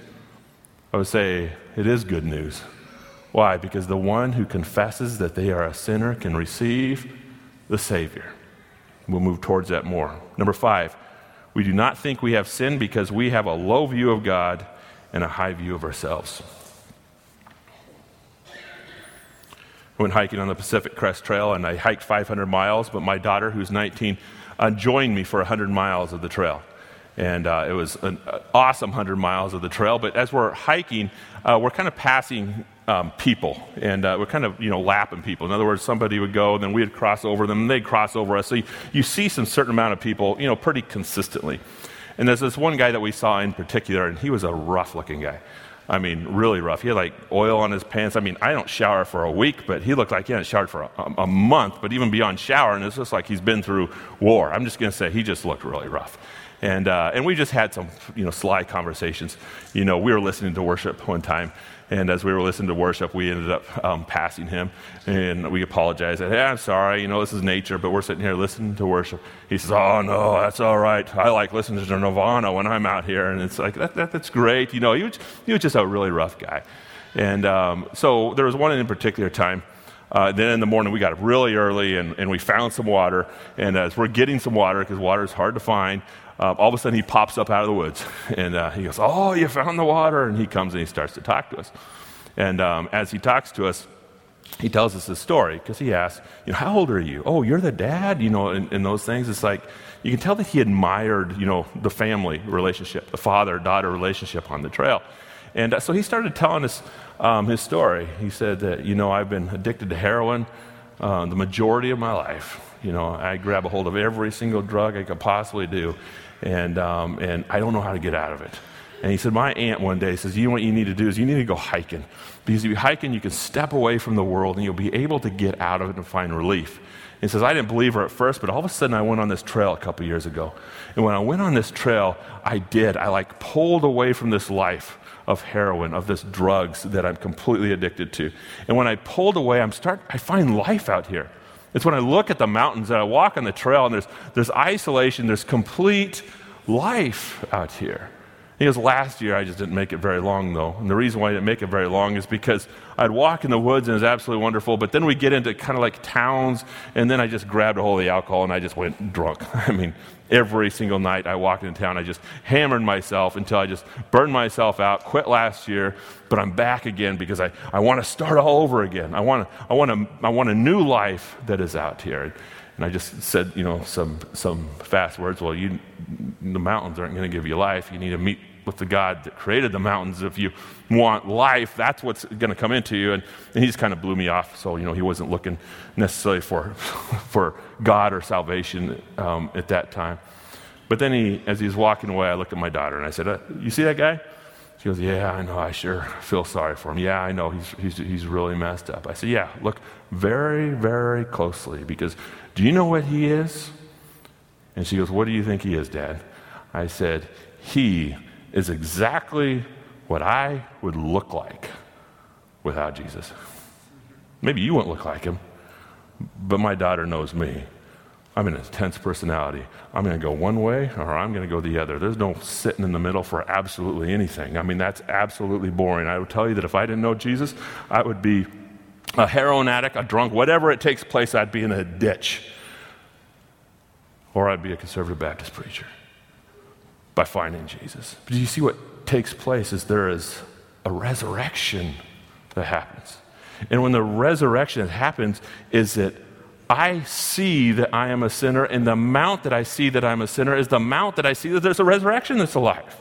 [0.92, 2.61] I would say it is good news.
[3.33, 3.57] Why?
[3.57, 7.12] Because the one who confesses that they are a sinner can receive
[7.68, 8.33] the Savior.
[9.09, 10.20] We'll move towards that more.
[10.37, 10.94] Number five,
[11.61, 14.64] we do not think we have sinned because we have a low view of God
[15.12, 16.40] and a high view of ourselves.
[18.49, 18.55] I
[19.99, 23.51] went hiking on the Pacific Crest Trail and I hiked 500 miles, but my daughter,
[23.51, 24.16] who's 19,
[24.59, 26.62] uh, joined me for 100 miles of the trail.
[27.18, 28.18] And uh, it was an
[28.55, 29.99] awesome 100 miles of the trail.
[29.99, 31.11] But as we're hiking,
[31.44, 35.22] uh, we're kind of passing um, people, and uh, we're kind of you know lapping
[35.22, 35.46] people.
[35.46, 38.16] In other words, somebody would go, and then we'd cross over them, and they'd cross
[38.16, 38.48] over us.
[38.48, 41.61] So you, you see some certain amount of people, you know, pretty consistently.
[42.18, 45.20] And there's this one guy that we saw in particular, and he was a rough-looking
[45.20, 45.38] guy.
[45.88, 46.83] I mean, really rough.
[46.83, 48.16] He had like oil on his pants.
[48.16, 50.70] I mean, I don't shower for a week, but he looked like he hadn't showered
[50.70, 53.88] for a, a month, but even beyond shower, and it's just like he's been through
[54.20, 54.53] war.
[54.53, 56.18] I'm just going to say he just looked really rough.
[56.62, 59.38] And, uh, and we just had some, you know, sly conversations.
[59.72, 61.53] You know, we were listening to worship one time,
[61.90, 64.70] and as we were listening to worship, we ended up um, passing him,
[65.07, 66.20] and we apologized.
[66.20, 68.87] Said, hey, I'm sorry, you know, this is nature, but we're sitting here listening to
[68.87, 69.20] worship.
[69.48, 71.14] He says, oh, no, that's all right.
[71.16, 73.31] I like listening to Nirvana when I'm out here.
[73.31, 74.72] And it's like, that, that that's great.
[74.72, 76.62] You know, he was, he was just a really rough guy.
[77.14, 79.62] And um, so there was one in particular time
[80.12, 82.87] uh, then in the morning, we got up really early and, and we found some
[82.87, 83.26] water.
[83.57, 86.03] And as we're getting some water, because water is hard to find,
[86.40, 88.05] uh, all of a sudden he pops up out of the woods.
[88.37, 90.24] And uh, he goes, Oh, you found the water.
[90.24, 91.70] And he comes and he starts to talk to us.
[92.37, 93.87] And um, as he talks to us,
[94.59, 97.22] he tells us his story because he asks, you know, how old are you?
[97.24, 99.29] Oh, you're the dad, you know, and, and, those things.
[99.29, 99.62] It's like
[100.03, 104.50] you can tell that he admired, you know, the family relationship, the father daughter relationship
[104.50, 105.03] on the trail.
[105.55, 106.83] And uh, so he started telling us
[107.18, 108.09] um, his story.
[108.18, 110.46] He said that, you know, I've been addicted to heroin
[111.00, 112.61] uh, the majority of my life.
[112.83, 115.94] You know, I grab a hold of every single drug I could possibly do,
[116.42, 118.53] and, um, and I don't know how to get out of it.
[119.03, 121.09] And he said, My aunt one day says, You know what you need to do
[121.09, 122.05] is you need to go hiking.
[122.44, 125.20] Because if you hiking, you can step away from the world and you'll be able
[125.20, 126.79] to get out of it and find relief.
[126.79, 129.03] And he says, I didn't believe her at first, but all of a sudden I
[129.03, 130.55] went on this trail a couple years ago.
[130.96, 132.96] And when I went on this trail, I did.
[132.96, 137.72] I like pulled away from this life of heroin, of this drugs that I'm completely
[137.72, 138.33] addicted to.
[138.68, 141.31] And when I pulled away, I'm start, I find life out here.
[141.72, 144.09] It's when I look at the mountains and I walk on the trail and there's,
[144.35, 146.22] there's isolation, there's complete
[146.66, 148.11] life out here.
[148.61, 150.77] He goes, Last year I just didn't make it very long, though.
[150.79, 152.68] And the reason why I didn't make it very long is because
[152.99, 155.55] I'd walk in the woods and it was absolutely wonderful, but then we get into
[155.55, 158.53] kind of like towns, and then I just grabbed a hold of the alcohol and
[158.53, 159.42] I just went drunk.
[159.68, 159.94] I mean,
[160.31, 164.35] every single night I walked into town, I just hammered myself until I just burned
[164.35, 165.96] myself out, quit last year,
[166.29, 169.14] but I'm back again because I, I want to start all over again.
[169.14, 172.35] I want, I, want a, I want a new life that is out here.
[172.77, 175.40] And I just said, you know, some, some fast words.
[175.40, 175.79] Well, you,
[176.42, 177.90] the mountains aren't going to give you life.
[177.92, 178.38] You need to meet
[178.70, 180.22] with the God that created the mountains.
[180.22, 180.52] If you
[180.88, 183.12] want life, that's what's going to come into you.
[183.12, 184.56] And, and he just kind of blew me off.
[184.56, 185.59] So, you know, he wasn't looking
[185.96, 190.20] necessarily for, for God or salvation um, at that time.
[190.88, 193.11] But then he, as he was walking away, I looked at my daughter and I
[193.11, 194.20] said, uh, You see that guy?
[194.78, 195.59] She goes, Yeah, I know.
[195.59, 196.98] I sure feel sorry for him.
[196.98, 197.50] Yeah, I know.
[197.50, 199.09] He's, he's, he's really messed up.
[199.09, 199.80] I said, Yeah, look
[200.12, 202.14] very, very closely because
[202.54, 203.70] do you know what he is?
[204.76, 206.20] And she goes, What do you think he is, Dad?
[206.72, 207.26] I said,
[207.61, 208.16] He
[208.53, 209.65] is exactly
[210.09, 211.71] what I would look like
[212.63, 213.33] without Jesus.
[214.43, 215.39] Maybe you won't look like him,
[216.41, 217.65] but my daughter knows me.
[218.37, 219.65] I'm an intense personality.
[219.93, 221.99] I'm going to go one way or I'm going to go the other.
[221.99, 224.57] There's no sitting in the middle for absolutely anything.
[224.57, 226.07] I mean, that's absolutely boring.
[226.07, 227.55] I would tell you that if I didn't know Jesus,
[227.91, 228.47] I would be
[229.15, 232.43] a heroin addict, a drunk, whatever it takes place, I'd be in a ditch.
[234.33, 235.87] Or I'd be a conservative Baptist preacher
[237.20, 238.16] by finding Jesus.
[238.24, 240.40] But do you see what takes place is there is
[240.87, 241.92] a resurrection
[242.54, 243.18] that happens.
[243.68, 246.14] And when the resurrection happens, is that
[246.70, 250.22] I see that I am a sinner, and the amount that I see that I'm
[250.22, 252.96] a sinner is the amount that I see that there's a resurrection that's alive.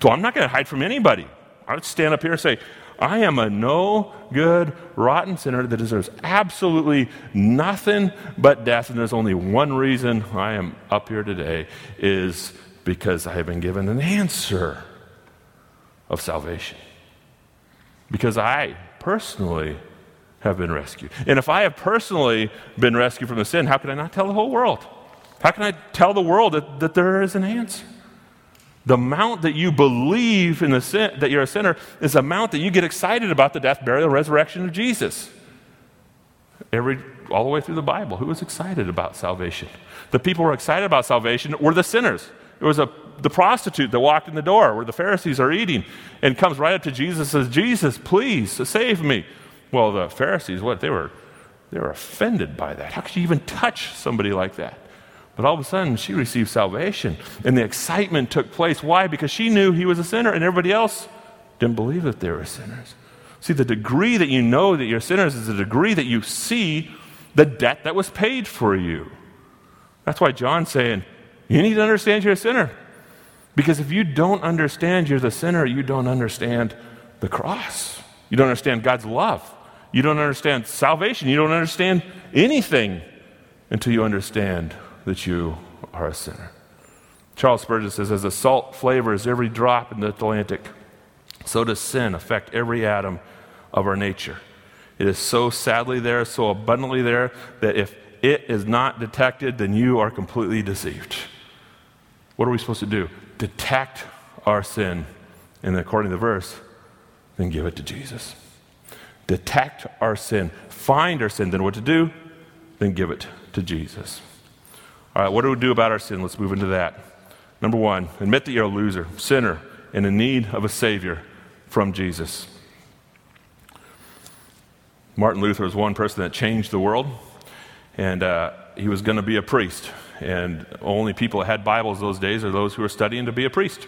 [0.00, 1.26] So I'm not going to hide from anybody.
[1.66, 2.60] I would stand up here and say,
[3.00, 8.88] I am a no good, rotten sinner that deserves absolutely nothing but death.
[8.88, 11.66] And there's only one reason I am up here today
[11.98, 12.52] is
[12.84, 14.84] because I have been given an answer
[16.08, 16.78] of salvation.
[18.10, 19.76] Because I personally
[20.40, 21.10] have been rescued.
[21.26, 24.26] And if I have personally been rescued from the sin, how can I not tell
[24.26, 24.84] the whole world?
[25.40, 27.86] How can I tell the world that, that there is an answer?
[28.84, 32.50] The amount that you believe in the sin, that you're a sinner is the amount
[32.52, 35.30] that you get excited about the death, burial, and resurrection of Jesus.
[36.72, 36.98] Every,
[37.30, 39.68] all the way through the Bible, who was excited about salvation?
[40.10, 42.28] The people who were excited about salvation were the sinners.
[42.62, 42.88] It was a,
[43.20, 45.84] the prostitute that walked in the door where the Pharisees are eating
[46.22, 49.26] and comes right up to Jesus and says, Jesus, please save me.
[49.72, 50.80] Well, the Pharisees, what?
[50.80, 51.10] They were,
[51.72, 52.92] they were offended by that.
[52.92, 54.78] How could you even touch somebody like that?
[55.34, 57.16] But all of a sudden, she received salvation.
[57.44, 58.80] And the excitement took place.
[58.80, 59.08] Why?
[59.08, 61.08] Because she knew he was a sinner, and everybody else
[61.58, 62.94] didn't believe that they were sinners.
[63.40, 66.92] See, the degree that you know that you're sinners is the degree that you see
[67.34, 69.10] the debt that was paid for you.
[70.04, 71.04] That's why John's saying,
[71.52, 72.70] you need to understand you're a sinner.
[73.54, 76.74] Because if you don't understand you're the sinner, you don't understand
[77.20, 78.00] the cross.
[78.30, 79.42] You don't understand God's love.
[79.92, 81.28] You don't understand salvation.
[81.28, 83.02] You don't understand anything
[83.68, 85.58] until you understand that you
[85.92, 86.50] are a sinner.
[87.36, 90.66] Charles Spurgeon says, As the salt flavors every drop in the Atlantic,
[91.44, 93.20] so does sin affect every atom
[93.72, 94.38] of our nature.
[94.98, 99.74] It is so sadly there, so abundantly there, that if it is not detected, then
[99.74, 101.16] you are completely deceived.
[102.42, 103.08] What are we supposed to do?
[103.38, 104.04] Detect
[104.46, 105.06] our sin,
[105.62, 106.56] and according to the verse,
[107.36, 108.34] then give it to Jesus.
[109.28, 112.10] Detect our sin, find our sin, then what to do?
[112.80, 114.20] Then give it to Jesus.
[115.14, 116.20] All right, what do we do about our sin?
[116.20, 116.98] Let's move into that.
[117.60, 119.60] Number one, admit that you're a loser, sinner,
[119.92, 121.22] and in need of a Savior
[121.68, 122.48] from Jesus.
[125.14, 127.06] Martin Luther was one person that changed the world,
[127.96, 129.92] and uh, he was going to be a priest.
[130.22, 133.44] And only people that had Bibles those days are those who were studying to be
[133.44, 133.86] a priest.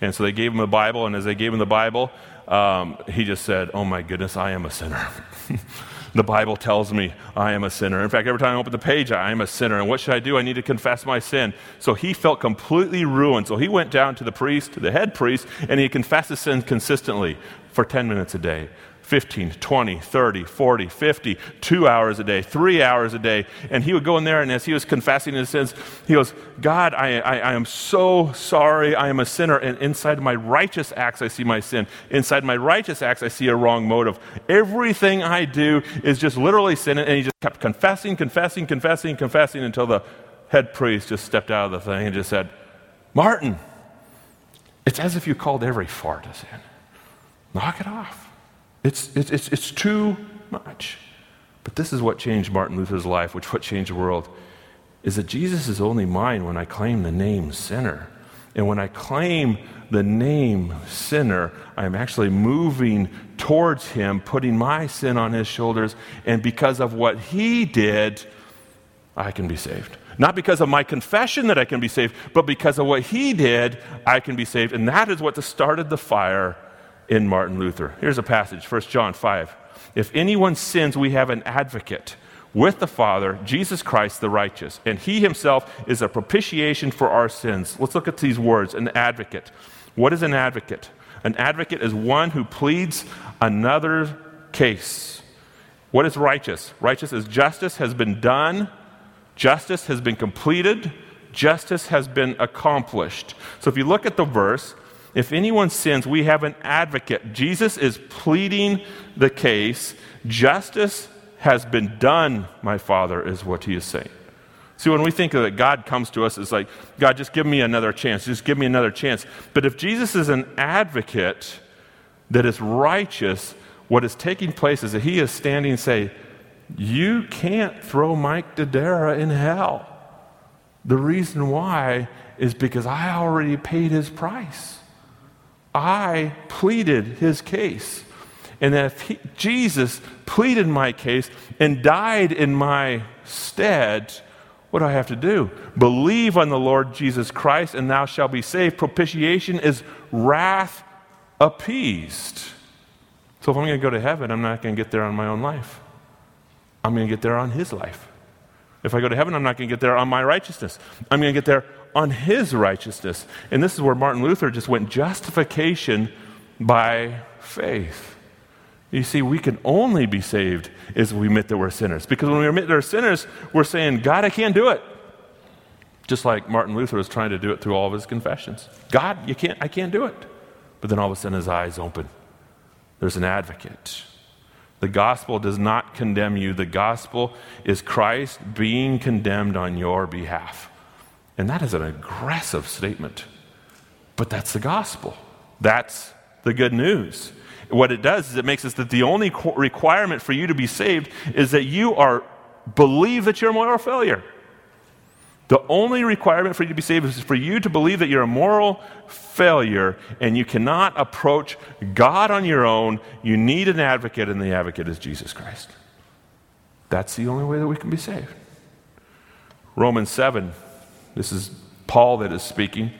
[0.00, 2.10] And so they gave him a Bible, and as they gave him the Bible,
[2.48, 5.08] um, he just said, Oh my goodness, I am a sinner.
[6.14, 8.00] The Bible tells me I am a sinner.
[8.00, 9.80] In fact, every time I open the page, I am a sinner.
[9.80, 10.38] And what should I do?
[10.38, 11.52] I need to confess my sin.
[11.80, 13.48] So he felt completely ruined.
[13.48, 16.62] So he went down to the priest, the head priest, and he confessed his sin
[16.62, 17.36] consistently
[17.72, 18.68] for 10 minutes a day.
[19.04, 23.46] 15, 20, 30, 40, 50, two hours a day, three hours a day.
[23.70, 25.74] And he would go in there, and as he was confessing his sins,
[26.06, 28.96] he goes, God, I, I, I, am so sorry.
[28.96, 29.58] I am a sinner.
[29.58, 31.86] And inside my righteous acts, I see my sin.
[32.08, 34.18] Inside my righteous acts, I see a wrong motive.
[34.48, 36.96] Everything I do is just literally sin.
[36.96, 40.02] And he just kept confessing, confessing, confessing, confessing until the
[40.48, 42.48] head priest just stepped out of the thing and just said,
[43.12, 43.58] Martin,
[44.86, 46.60] it's as if you called every fart a sin.
[47.52, 48.23] Knock it off.
[48.84, 50.16] It's, it's, it's, too
[50.50, 50.98] much.
[51.64, 54.28] But this is what changed Martin Luther's life, which what changed the world,
[55.02, 58.08] is that Jesus is only mine when I claim the name sinner.
[58.54, 59.58] And when I claim
[59.90, 66.42] the name sinner, I'm actually moving towards him, putting my sin on his shoulders, and
[66.42, 68.24] because of what he did,
[69.16, 69.96] I can be saved.
[70.18, 73.32] Not because of my confession that I can be saved, but because of what he
[73.32, 74.72] did, I can be saved.
[74.72, 76.56] And that is what started the fire
[77.08, 77.94] in Martin Luther.
[78.00, 79.56] Here's a passage, 1 John 5.
[79.94, 82.16] If anyone sins, we have an advocate
[82.52, 87.28] with the Father, Jesus Christ the righteous, and he himself is a propitiation for our
[87.28, 87.76] sins.
[87.80, 89.50] Let's look at these words an advocate.
[89.96, 90.90] What is an advocate?
[91.24, 93.04] An advocate is one who pleads
[93.40, 94.16] another
[94.52, 95.22] case.
[95.90, 96.72] What is righteous?
[96.80, 98.68] Righteous is justice has been done,
[99.36, 100.92] justice has been completed,
[101.32, 103.34] justice has been accomplished.
[103.60, 104.74] So if you look at the verse,
[105.14, 107.32] if anyone sins, we have an advocate.
[107.32, 108.80] Jesus is pleading
[109.16, 109.94] the case.
[110.26, 114.08] Justice has been done, my Father, is what he is saying.
[114.76, 117.60] See, when we think that God comes to us, it's like, God, just give me
[117.60, 118.24] another chance.
[118.24, 119.24] Just give me another chance.
[119.52, 121.60] But if Jesus is an advocate
[122.30, 123.54] that is righteous,
[123.88, 126.10] what is taking place is that he is standing and saying,
[126.76, 129.86] You can't throw Mike Dodera in hell.
[130.84, 134.78] The reason why is because I already paid his price.
[135.74, 138.04] I pleaded his case.
[138.60, 144.12] And if he, Jesus pleaded my case and died in my stead,
[144.70, 145.50] what do I have to do?
[145.76, 148.78] Believe on the Lord Jesus Christ, and thou shalt be saved.
[148.78, 150.84] Propitiation is wrath
[151.40, 152.38] appeased.
[153.40, 155.14] So if I'm going to go to heaven, I'm not going to get there on
[155.14, 155.80] my own life.
[156.82, 158.08] I'm going to get there on his life.
[158.82, 160.78] If I go to heaven, I'm not going to get there on my righteousness.
[161.10, 163.26] I'm going to get there on his righteousness.
[163.50, 166.12] And this is where Martin Luther just went justification
[166.60, 168.16] by faith.
[168.90, 172.06] You see, we can only be saved as we admit that we're sinners.
[172.06, 174.80] Because when we admit that we're sinners, we're saying, God, I can't do it.
[176.06, 178.68] Just like Martin Luther was trying to do it through all of his confessions.
[178.90, 180.14] God, you can't, I can't do it.
[180.80, 182.08] But then all of a sudden his eyes open.
[183.00, 184.04] There's an advocate.
[184.80, 186.52] The gospel does not condemn you.
[186.52, 190.70] The gospel is Christ being condemned on your behalf.
[191.36, 193.24] And that is an aggressive statement.
[194.16, 195.16] But that's the gospel.
[195.60, 197.32] That's the good news.
[197.70, 200.66] What it does is it makes us that the only requirement for you to be
[200.66, 202.22] saved is that you are
[202.74, 204.22] believe that you're a moral failure.
[205.48, 208.22] The only requirement for you to be saved is for you to believe that you're
[208.22, 211.58] a moral failure and you cannot approach
[211.92, 212.98] God on your own.
[213.22, 215.70] You need an advocate, and the advocate is Jesus Christ.
[216.88, 218.32] That's the only way that we can be saved.
[219.76, 220.52] Romans 7,
[221.14, 221.50] this is
[221.86, 222.92] Paul that is speaking.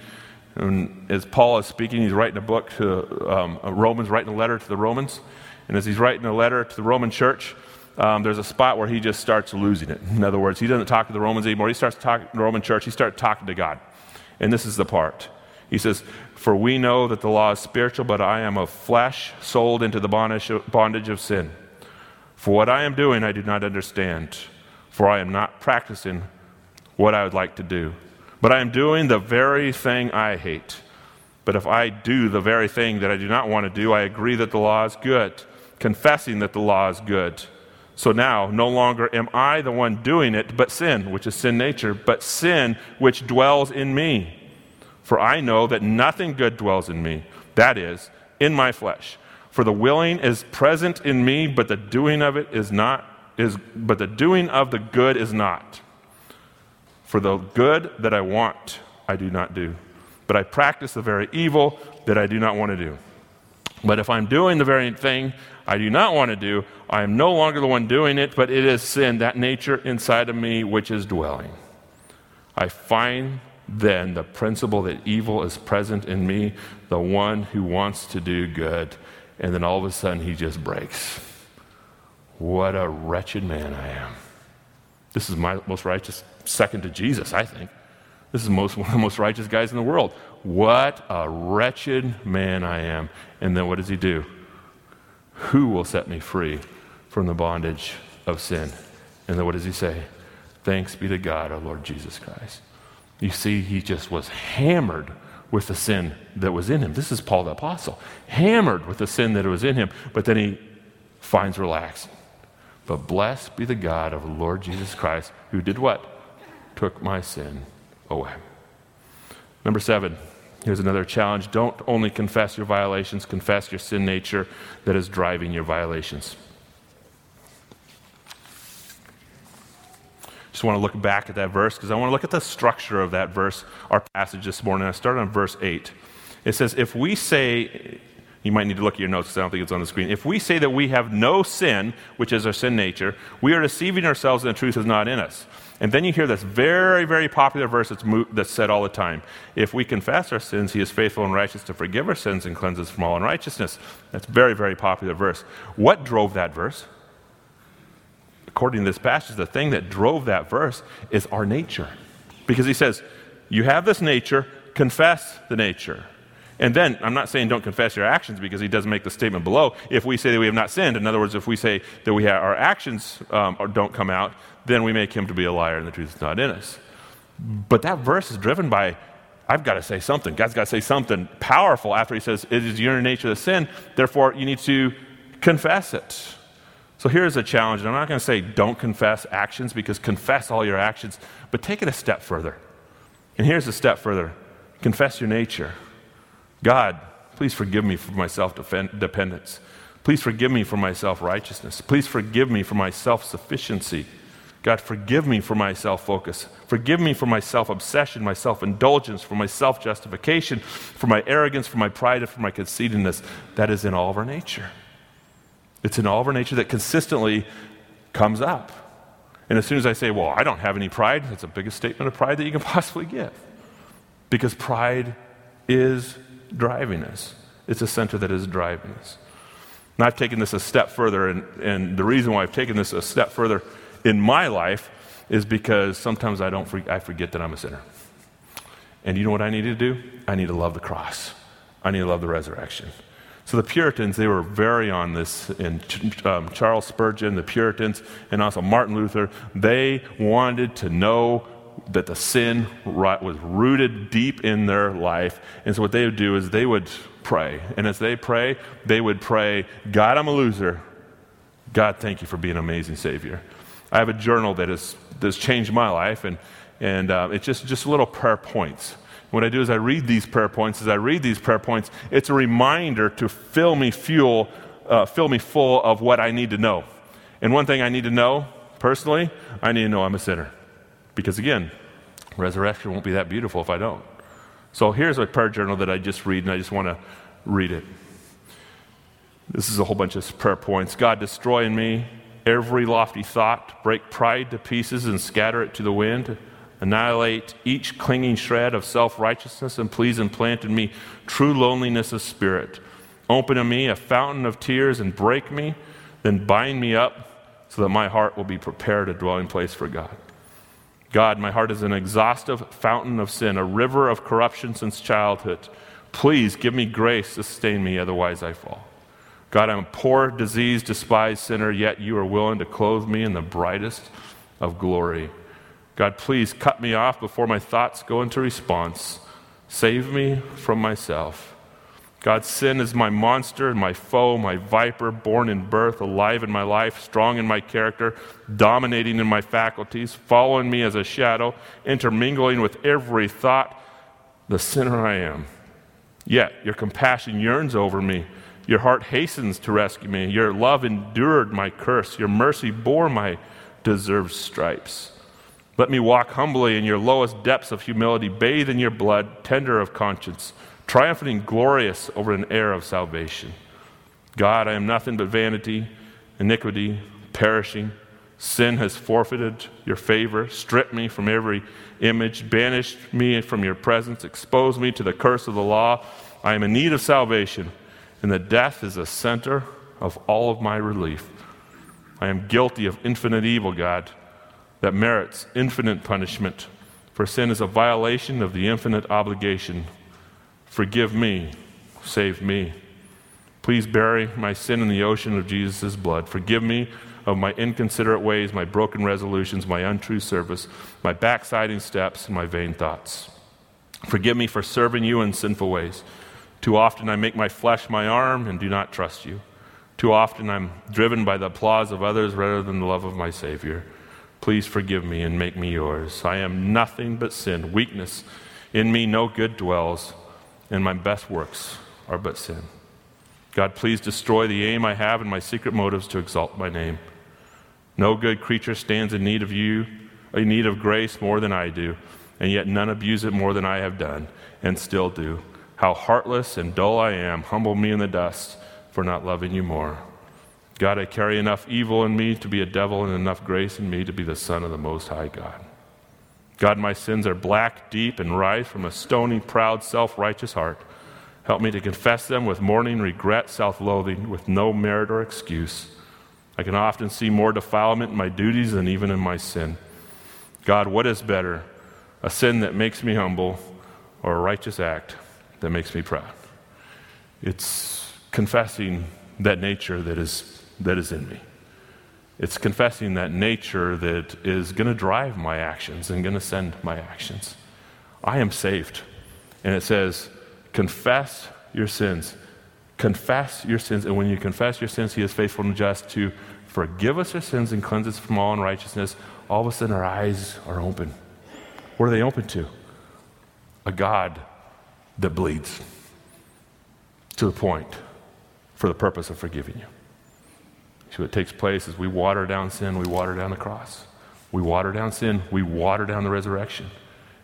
[0.55, 4.59] And as Paul is speaking, he's writing a book to um, Romans, writing a letter
[4.59, 5.21] to the Romans.
[5.69, 7.57] And as he's writing a letter to the Roman church,
[7.97, 10.01] um, there's a spot where he just starts losing it.
[10.11, 11.69] In other words, he doesn't talk to the Romans anymore.
[11.69, 12.85] He starts talking to the Roman church.
[12.85, 13.81] He starts talking to God.
[14.41, 15.29] And this is the part.
[15.71, 16.03] He says,
[16.35, 20.01] For we know that the law is spiritual, but I am of flesh, sold into
[20.01, 21.51] the bondage of sin.
[22.37, 24.37] For what I am doing, I do not understand,
[24.91, 26.25] for I am not practicing
[26.97, 27.93] what I would like to do.
[28.41, 30.77] But I am doing the very thing I hate.
[31.45, 34.03] But if I do the very thing that I do not want to do, I
[34.03, 35.43] agree that the law is good,
[35.79, 37.43] confessing that the law is good.
[37.97, 41.57] So now, no longer am I the one doing it, but sin, which is sin
[41.57, 44.35] nature, but sin which dwells in me.
[45.03, 49.19] For I know that nothing good dwells in me, that is, in my flesh.
[49.51, 53.05] For the willing is present in me, but the doing of it is not,
[53.37, 55.81] is, but the doing of the good is not.
[57.15, 59.77] For the good that I want, I do not do,
[60.27, 62.99] but I practice the very evil that I do not want to do.
[63.85, 65.33] But if I'm doing the very thing
[65.65, 68.51] I do not want to do, I am no longer the one doing it, but
[68.51, 71.53] it is sin, that nature inside of me which is dwelling.
[72.57, 76.55] I find then the principle that evil is present in me,
[76.89, 78.97] the one who wants to do good.
[79.39, 81.21] And then all of a sudden he just breaks.
[82.41, 84.15] What a wretched man I am.
[85.13, 87.71] This is my most righteous, second to Jesus, I think.
[88.33, 90.13] This is most, one of the most righteous guys in the world.
[90.43, 93.11] What a wretched man I am.
[93.41, 94.25] And then what does he do?
[95.35, 96.61] Who will set me free
[97.09, 97.95] from the bondage
[98.27, 98.71] of sin?
[99.27, 100.05] And then what does he say?
[100.65, 102.61] Thanks be to God, our Lord Jesus Christ.
[103.21, 105.13] You see, he just was hammered
[105.51, 106.95] with the sin that was in him.
[106.95, 110.37] This is Paul the Apostle, hammered with the sin that was in him, but then
[110.37, 110.59] he
[111.21, 112.11] finds relaxing.
[112.87, 116.14] But blessed be the God of the Lord Jesus Christ, who did what?
[116.77, 117.63] Took my sin
[118.11, 118.33] away.
[119.65, 120.17] Number seven,
[120.65, 121.51] here's another challenge.
[121.51, 124.47] Don't only confess your violations, confess your sin nature
[124.85, 126.37] that is driving your violations.
[130.53, 132.41] Just want to look back at that verse because I want to look at the
[132.41, 134.87] structure of that verse, our passage this morning.
[134.87, 135.91] I started on verse 8.
[136.45, 137.99] It says, If we say,
[138.45, 139.87] you might need to look at your notes because I don't think it's on the
[139.87, 140.11] screen.
[140.11, 143.61] If we say that we have no sin, which is our sin nature, we are
[143.61, 145.47] deceiving ourselves and the truth is not in us.
[145.81, 148.89] And then you hear this very, very popular verse that's, mo- that's said all the
[148.89, 149.23] time.
[149.57, 152.55] If we confess our sins, he is faithful and righteous to forgive our sins and
[152.55, 153.79] cleanse us from all unrighteousness.
[154.13, 155.43] That's very, very popular verse.
[155.77, 156.87] What drove that verse?
[158.55, 161.89] according to this passage, the thing that drove that verse is our nature.
[162.47, 163.03] Because he says,
[163.49, 166.05] You have this nature, confess the nature.
[166.59, 169.45] And then, I'm not saying don't confess your actions because he does make the statement
[169.45, 169.75] below.
[169.91, 172.15] If we say that we have not sinned, in other words, if we say that
[172.15, 174.33] we have, our actions um, don't come out,
[174.67, 176.79] then we make him to be a liar and the truth is not in us.
[177.39, 178.97] But that verse is driven by,
[179.49, 180.35] I've got to say something.
[180.35, 183.69] God's got to say something powerful after he says, It is your nature to sin,
[183.97, 184.93] therefore you need to
[185.41, 186.37] confess it.
[186.99, 187.83] So here's a challenge.
[187.85, 191.19] I'm not going to say don't confess actions because confess all your actions,
[191.51, 192.57] but take it a step further.
[193.37, 194.33] And here's a step further
[194.81, 195.73] confess your nature.
[196.65, 196.99] God,
[197.37, 199.61] please forgive me for my self dependence.
[200.03, 201.81] Please forgive me for my self righteousness.
[201.81, 204.07] Please forgive me for my self sufficiency.
[204.63, 206.49] God, forgive me for my self focus.
[206.67, 211.23] Forgive me for my self obsession, my self indulgence, for my self justification, for my
[211.27, 213.23] arrogance, for my pride, and for my conceitedness.
[213.57, 214.71] That is in all of our nature.
[215.83, 217.47] It's in all of our nature that consistently
[218.15, 218.73] comes up.
[219.51, 221.77] And as soon as I say, well, I don't have any pride, that's the biggest
[221.77, 223.33] statement of pride that you can possibly give.
[224.31, 225.15] Because pride
[225.69, 226.17] is
[226.57, 227.35] driving us,
[227.67, 229.19] it's a center that is driving us.
[229.97, 232.93] And I've taken this a step further, and, and the reason why I've taken this
[232.93, 233.63] a step further
[234.05, 234.91] in my life
[235.29, 237.81] is because sometimes I don't I forget that I'm a sinner.
[239.05, 240.03] And you know what I need to do?
[240.27, 241.35] I need to love the cross.
[241.83, 242.89] I need to love the resurrection.
[243.47, 245.83] So the Puritans, they were very on this, and
[246.25, 251.47] um, Charles Spurgeon, the Puritans, and also Martin Luther, they wanted to know
[251.91, 255.41] that the sin was rooted deep in their life.
[255.65, 256.89] And so what they would do is they would
[257.23, 257.61] pray.
[257.77, 258.57] And as they pray,
[258.87, 260.83] they would pray, God, I'm a loser.
[261.73, 263.43] God, thank you for being an amazing Savior.
[263.91, 266.39] I have a journal that has, that has changed my life, and,
[266.81, 268.97] and uh, it's just, just little prayer points.
[269.31, 270.81] What I do is I read these prayer points.
[270.81, 274.49] As I read these prayer points, it's a reminder to fill me fuel,
[274.89, 276.85] uh, fill me full of what I need to know.
[277.43, 278.47] And one thing I need to know
[278.79, 279.31] personally,
[279.61, 280.53] I need to know I'm a sinner.
[281.15, 281.71] Because again,
[282.37, 284.03] resurrection won't be that beautiful if I don't.
[284.73, 286.99] So here's a prayer journal that I just read, and I just want to
[287.47, 287.85] read it.
[289.49, 290.97] This is a whole bunch of prayer points.
[290.97, 292.07] God, destroy in me
[292.47, 296.37] every lofty thought, break pride to pieces and scatter it to the wind.
[296.81, 300.93] Annihilate each clinging shred of self righteousness, and please implant in me
[301.27, 302.81] true loneliness of spirit.
[303.31, 305.75] Open in me a fountain of tears and break me,
[306.23, 309.89] then bind me up so that my heart will be prepared a dwelling place for
[309.89, 310.15] God.
[311.15, 315.61] God, my heart is an exhaustive fountain of sin, a river of corruption since childhood.
[316.11, 318.85] Please give me grace, sustain me, otherwise I fall.
[319.53, 323.33] God, I'm a poor, diseased, despised sinner, yet you are willing to clothe me in
[323.33, 324.03] the brightest
[324.59, 325.31] of glory.
[325.95, 329.21] God, please cut me off before my thoughts go into response.
[329.69, 331.54] Save me from myself.
[332.25, 336.63] God, sin is my monster my foe, my viper, born in birth, alive in my
[336.63, 338.17] life, strong in my character,
[338.57, 341.55] dominating in my faculties, following me as a shadow,
[341.85, 343.79] intermingling with every thought,
[344.49, 345.45] the sinner I am.
[346.25, 348.25] Yet your compassion yearns over me.
[348.67, 350.25] Your heart hastens to rescue me.
[350.25, 352.19] Your love endured my curse.
[352.19, 353.37] Your mercy bore my
[353.83, 355.13] deserved stripes.
[355.77, 359.79] Let me walk humbly in your lowest depths of humility, bathe in your blood, tender
[359.79, 360.55] of conscience,
[360.87, 363.53] triumphant and glorious over an heir of salvation.
[364.37, 365.89] God, I am nothing but vanity,
[366.39, 367.01] iniquity,
[367.33, 367.93] perishing.
[368.39, 371.63] Sin has forfeited your favor, stripped me from every
[372.01, 376.05] image, banished me from your presence, exposed me to the curse of the law.
[376.43, 377.73] I am in need of salvation,
[378.23, 379.63] and the death is the center
[380.01, 381.31] of all of my relief.
[382.21, 384.11] I am guilty of infinite evil, God
[384.85, 386.67] that merits infinite punishment,
[387.15, 389.83] for sin is a violation of the infinite obligation.
[390.75, 391.53] Forgive me,
[392.03, 392.73] save me.
[393.63, 396.29] Please bury my sin in the ocean of Jesus' blood.
[396.29, 396.89] Forgive me
[397.27, 400.67] of my inconsiderate ways, my broken resolutions, my untrue service,
[401.05, 403.31] my backsliding steps, and my vain thoughts.
[404.09, 406.03] Forgive me for serving you in sinful ways.
[406.61, 409.43] Too often I make my flesh my arm and do not trust you.
[409.97, 413.31] Too often I'm driven by the applause of others rather than the love of my
[413.31, 413.85] Savior.
[414.41, 416.25] Please forgive me and make me yours.
[416.25, 418.25] I am nothing but sin, weakness.
[418.73, 420.15] In me no good dwells,
[420.71, 422.63] and my best works are but sin.
[423.53, 426.99] God, please destroy the aim I have and my secret motives to exalt my name.
[427.97, 429.87] No good creature stands in need of you,
[430.33, 431.97] in need of grace more than I do,
[432.41, 434.27] and yet none abuse it more than I have done,
[434.63, 435.41] and still do.
[435.77, 437.43] How heartless and dull I am.
[437.43, 438.57] Humble me in the dust
[438.91, 439.99] for not loving you more.
[440.79, 443.89] God, I carry enough evil in me to be a devil and enough grace in
[443.89, 445.65] me to be the Son of the Most High God.
[446.59, 450.81] God, my sins are black, deep, and rise from a stony, proud, self righteous heart.
[451.45, 455.89] Help me to confess them with mourning, regret, self loathing, with no merit or excuse.
[456.57, 459.77] I can often see more defilement in my duties than even in my sin.
[460.65, 461.65] God, what is better,
[462.23, 463.59] a sin that makes me humble
[464.23, 465.17] or a righteous act
[465.61, 466.33] that makes me proud?
[467.43, 469.05] It's confessing
[469.41, 471.41] that nature that is that is in me.
[472.39, 476.75] It's confessing that nature that is going to drive my actions and going to send
[476.83, 477.57] my actions.
[478.23, 479.03] I am saved.
[479.63, 480.29] And it says,
[480.73, 482.35] confess your sins.
[482.97, 484.05] Confess your sins.
[484.05, 486.33] And when you confess your sins, He is faithful and just to
[486.67, 489.15] forgive us our sins and cleanse us from all unrighteousness.
[489.49, 491.15] All of a sudden, our eyes are open.
[491.97, 492.67] What are they open to?
[493.87, 494.41] A God
[495.19, 495.81] that bleeds
[497.37, 497.95] to the point
[498.75, 499.87] for the purpose of forgiving you.
[501.15, 504.07] So what takes place is we water down sin, we water down the cross.
[504.51, 506.91] We water down sin, we water down the resurrection.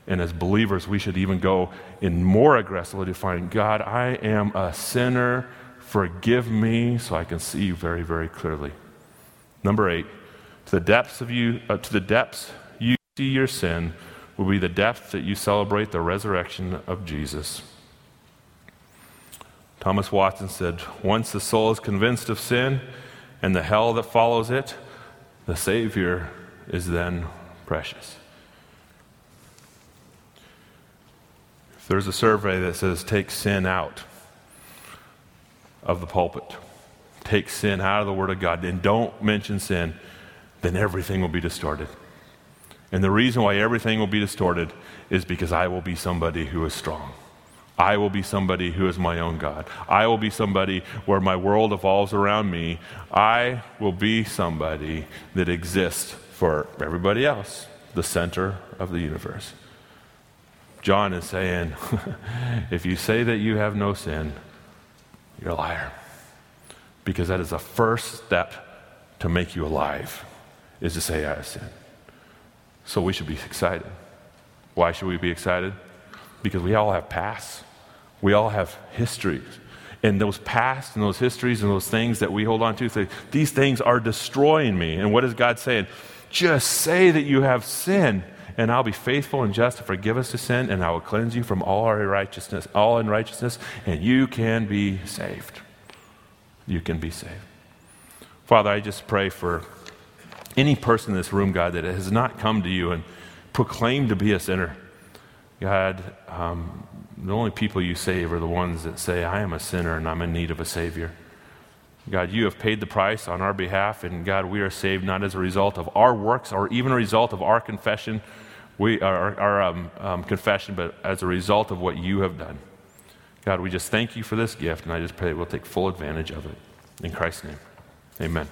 [0.09, 4.51] And as believers, we should even go in more aggressively to find God, I am
[4.57, 5.49] a sinner.
[5.79, 8.73] Forgive me so I can see you very, very clearly.
[9.63, 10.07] Number eight,
[10.67, 12.51] to the depths of you, uh, to the depths
[12.81, 13.93] you see your sin
[14.37, 17.63] will be the depth that you celebrate the resurrection of Jesus.
[19.79, 22.81] Thomas Watson said, Once the soul is convinced of sin
[23.43, 24.75] and the hell that follows it,
[25.47, 26.31] the Savior
[26.69, 27.27] is then
[27.67, 28.17] precious.
[31.77, 34.03] If there's a survey that says, Take sin out
[35.83, 36.57] of the pulpit,
[37.25, 39.95] take sin out of the Word of God, and don't mention sin,
[40.61, 41.89] then everything will be distorted.
[42.93, 44.73] And the reason why everything will be distorted
[45.09, 47.13] is because I will be somebody who is strong.
[47.81, 49.67] I will be somebody who is my own God.
[49.89, 52.79] I will be somebody where my world evolves around me.
[53.11, 59.55] I will be somebody that exists for everybody else, the center of the universe.
[60.83, 61.73] John is saying,
[62.71, 64.35] if you say that you have no sin,
[65.41, 65.91] you're a liar.
[67.07, 68.53] Because that is the first step
[69.21, 70.23] to make you alive,
[70.83, 71.71] is to say I have sin.
[72.85, 73.91] So we should be excited.
[74.75, 75.73] Why should we be excited?
[76.43, 77.65] Because we all have pasts.
[78.21, 79.43] We all have histories.
[80.03, 83.09] And those past and those histories and those things that we hold on to, say,
[83.31, 84.95] these things are destroying me.
[84.95, 85.87] And what is God saying?
[86.31, 88.23] Just say that you have sin,
[88.57, 91.37] and I'll be faithful and just to forgive us the sin, and I will cleanse
[91.37, 95.61] you from all our righteousness, all unrighteousness, and you can be saved.
[96.67, 97.33] You can be saved.
[98.47, 99.65] Father, I just pray for
[100.57, 103.05] any person in this room, God, that has not come to you and
[103.53, 104.77] proclaimed to be a sinner.
[105.61, 106.87] God, um,
[107.23, 110.09] the only people you save are the ones that say, I am a sinner and
[110.09, 111.13] I'm in need of a Savior.
[112.09, 115.23] God, you have paid the price on our behalf, and God, we are saved not
[115.23, 118.23] as a result of our works or even a result of our confession,
[118.79, 122.59] we, our, our um, um, confession, but as a result of what you have done.
[123.45, 125.67] God, we just thank you for this gift, and I just pray that we'll take
[125.67, 126.57] full advantage of it.
[127.03, 127.59] In Christ's name,
[128.21, 128.49] amen.